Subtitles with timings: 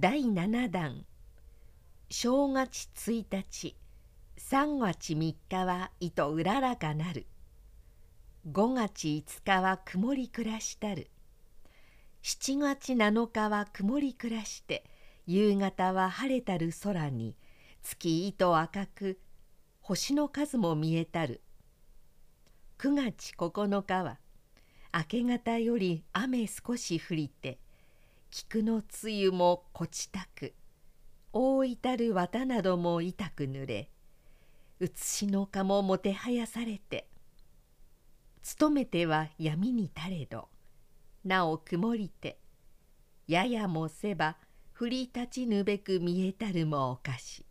[0.00, 1.04] 第7弾。
[2.08, 3.76] 正月1日。
[4.36, 7.26] 3月3日は糸うららかなる。
[8.48, 11.10] 5月5日は曇り暮らしたる。
[12.22, 14.84] 7月7日は曇り暮らして
[15.26, 17.34] 夕方は晴れたる空に
[17.82, 19.18] 月糸赤く
[19.80, 21.42] 星の数も見えたる。
[22.78, 24.20] 9月9日は
[24.94, 27.58] 明け方より雨少し降りて
[28.30, 30.54] 菊の露もこちたく。
[31.32, 33.90] 大いたる綿なども痛く濡れ。
[34.80, 37.08] 写しの蚊ももてはやされて。
[38.42, 40.48] 勤めては闇にたれど。
[41.24, 42.38] なお曇りて。
[43.26, 44.36] ややもせば
[44.78, 47.44] 降り立ちぬべく見えたるもおかし。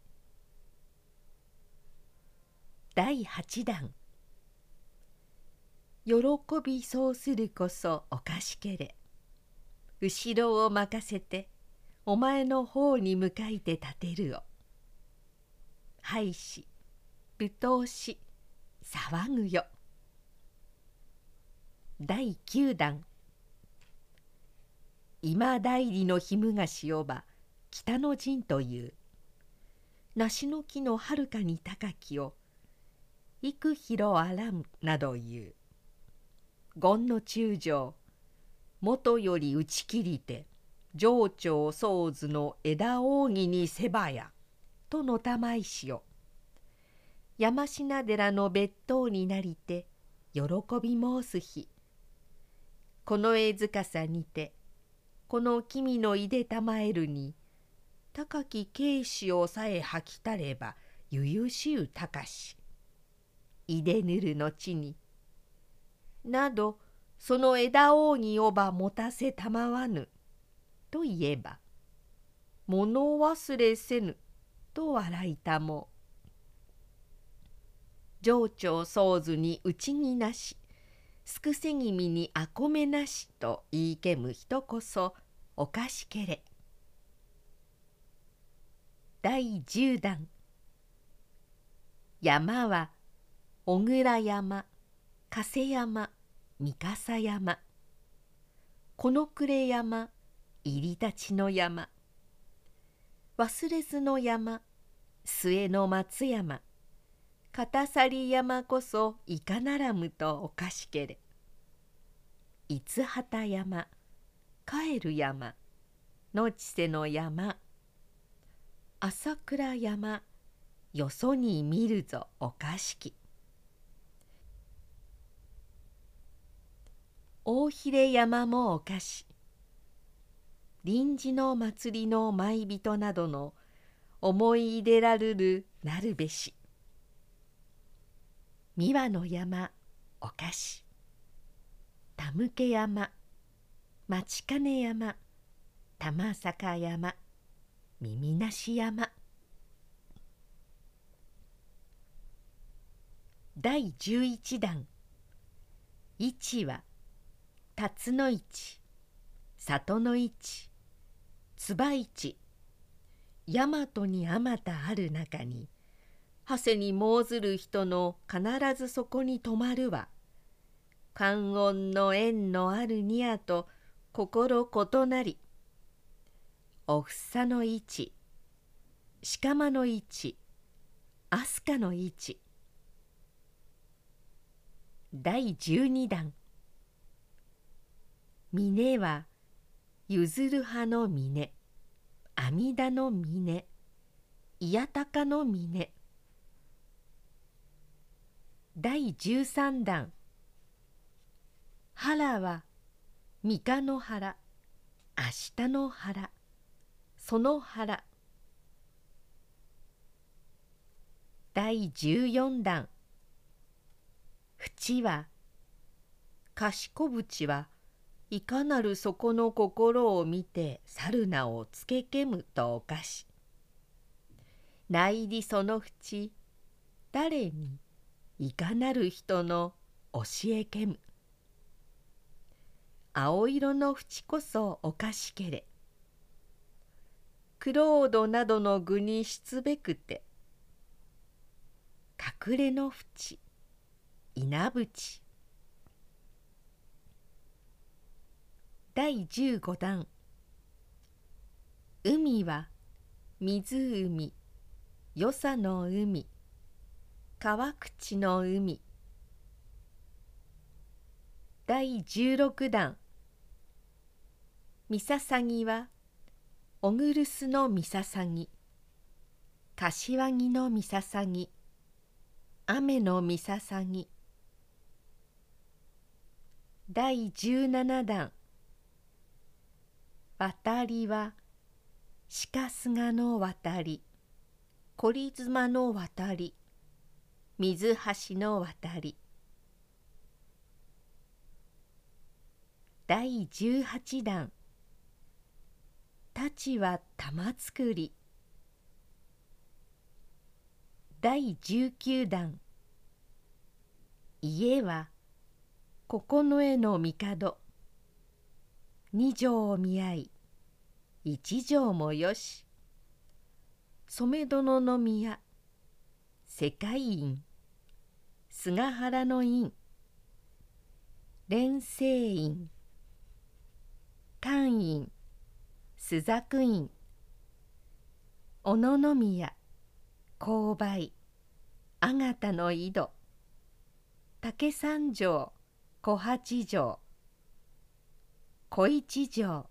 [2.96, 3.92] 第八弾
[6.06, 6.14] 喜
[6.64, 8.97] びそうするこそおかしけれ。
[10.00, 11.50] 後ろを任せて
[12.06, 14.40] お前の方に向かいて立てるを
[16.02, 16.66] 廃止
[17.40, 18.20] 舞踏し
[18.84, 19.66] 騒ぐよ。
[22.00, 23.04] 第九弾。
[25.22, 27.26] 今代理のひむがしおば
[27.70, 28.94] 北の陣という。
[30.16, 32.36] 梨の木のはるかに高きを
[33.42, 35.54] 幾広あらんなどいう。
[36.80, 37.96] 権の中将
[38.82, 40.46] 元より打ち切りて
[40.94, 44.32] 上長宗図の枝扇にせばや
[44.90, 46.04] とのたまいしよ。
[47.38, 49.86] 山科寺の別当になりて
[50.34, 50.42] 喜
[50.82, 51.68] び申す日。
[53.06, 54.54] この絵塚さにて
[55.28, 57.36] この君のいでたまえるに
[58.14, 60.76] 高き慶子をさえ吐きたれば
[61.10, 62.58] ゆゆしゅうたかし。
[63.68, 64.96] いでぬるのちに。
[66.24, 66.80] など
[67.18, 70.10] その枝扇をば持たせたまわぬ」
[70.92, 71.60] と言えば
[72.68, 74.18] 「物忘れせぬ」
[74.74, 75.90] と笑いたも。
[78.22, 80.58] 上長宗図に内になし
[81.24, 85.14] すくせ気味にあこめなしと言いけむ人こそ
[85.56, 86.44] おかしけれ。
[89.22, 90.28] 第十弾
[92.22, 92.92] 山は
[93.66, 94.66] 小倉山
[95.30, 96.17] 加瀬山。
[96.60, 97.60] 三笠山。
[98.96, 100.10] この暮れ山
[100.64, 101.88] 入り立ちの山。
[103.38, 104.64] 忘れずの山
[105.24, 106.62] 末の松山。
[107.52, 111.20] 片去り山こそいかならむとおかしけれ。
[112.70, 113.88] 五畑山
[114.66, 115.54] 帰る山。
[116.34, 117.58] 野千世の山。
[119.00, 120.24] 朝倉山
[120.92, 123.14] よそに見るぞおかしき。
[127.50, 129.26] 大秀山もおかし
[130.84, 133.54] 臨時の祭りの舞人などの
[134.20, 136.54] 思い入れらるるなるべし。
[138.76, 139.72] 三輪の山
[140.20, 140.84] おかし
[142.18, 143.12] 田向山
[144.10, 145.16] 町金山
[146.00, 147.16] 玉坂山
[148.02, 149.10] 耳なし山。
[153.58, 154.86] 第十一弾
[156.20, 156.84] 一は
[157.80, 158.82] 辰の市
[159.60, 160.72] 里の市
[161.58, 162.38] 椿市
[163.46, 165.70] 大和にあまたある中に
[166.50, 168.42] 長谷に申ずる人の必
[168.76, 170.08] ずそこに泊まるは
[171.14, 173.68] 観音の縁のあるにやと
[174.12, 175.38] 心異なり。
[176.88, 178.12] おふさの位置
[179.40, 180.36] 鹿間の位置
[181.30, 182.42] 飛鳥の位置
[185.14, 186.34] 第十二弾
[188.54, 189.26] 峰は
[190.08, 191.52] 譲る派の峰
[192.36, 193.66] 阿弥陀の峰
[194.60, 195.92] いやたかの峰。
[198.78, 200.14] 第十三弾
[201.94, 202.64] 原は
[203.44, 204.38] 三日の原
[205.18, 206.32] 明日の原
[207.18, 208.04] その原。
[211.54, 212.88] 第十四弾
[214.58, 215.28] 淵は
[216.56, 217.68] 賢淵は
[218.30, 223.26] いかなるそこの心を見て猿名をつけけむとおかし。
[224.90, 226.34] 内裏その淵
[227.12, 227.80] 誰に
[228.38, 229.74] いかなる人の
[230.12, 231.00] 教えけむ。
[233.14, 235.66] 青色の淵こそおかしけれ。
[237.60, 240.22] クロードなどの具にしつべくて
[242.46, 243.40] 隠れの淵
[244.36, 245.27] 稲淵。
[248.98, 250.08] 第十五弾
[252.04, 252.68] 海は
[253.40, 254.34] 湖
[255.14, 256.26] よさの海。
[257.38, 258.82] 川口の海。
[261.68, 262.98] 第十六弾
[264.90, 265.90] みささぎは
[266.82, 268.50] おぐるすのみささぎ
[269.76, 271.52] 柏木のみささぎ
[272.66, 274.10] 雨のみささぎ
[276.90, 278.32] 第十七弾
[280.40, 281.34] 渡りは
[282.54, 284.04] 鹿菅の渡り
[285.12, 286.54] り妻の渡り
[287.58, 289.18] 水橋の渡り。
[293.08, 294.52] 第十八弾
[296.36, 298.14] 太刀は玉作り。
[301.20, 302.60] 第十九弾
[304.44, 305.10] 家は
[306.08, 307.58] 九重の帝。
[309.14, 310.32] 二条を見合い。
[311.24, 312.66] 一条もよし。
[314.08, 315.40] 染殿の宮。
[316.46, 317.42] 世界院。
[318.50, 319.72] 菅原の院。
[321.48, 322.70] 蓮生院。
[324.42, 325.12] 寛院。
[325.98, 326.90] 朱雀院。
[328.64, 329.54] 小野宮。
[330.38, 331.14] 勾配。
[332.02, 333.10] あがたの井戸。
[334.42, 335.54] 竹三条。
[336.02, 337.00] 小八条。
[338.70, 339.70] 小一条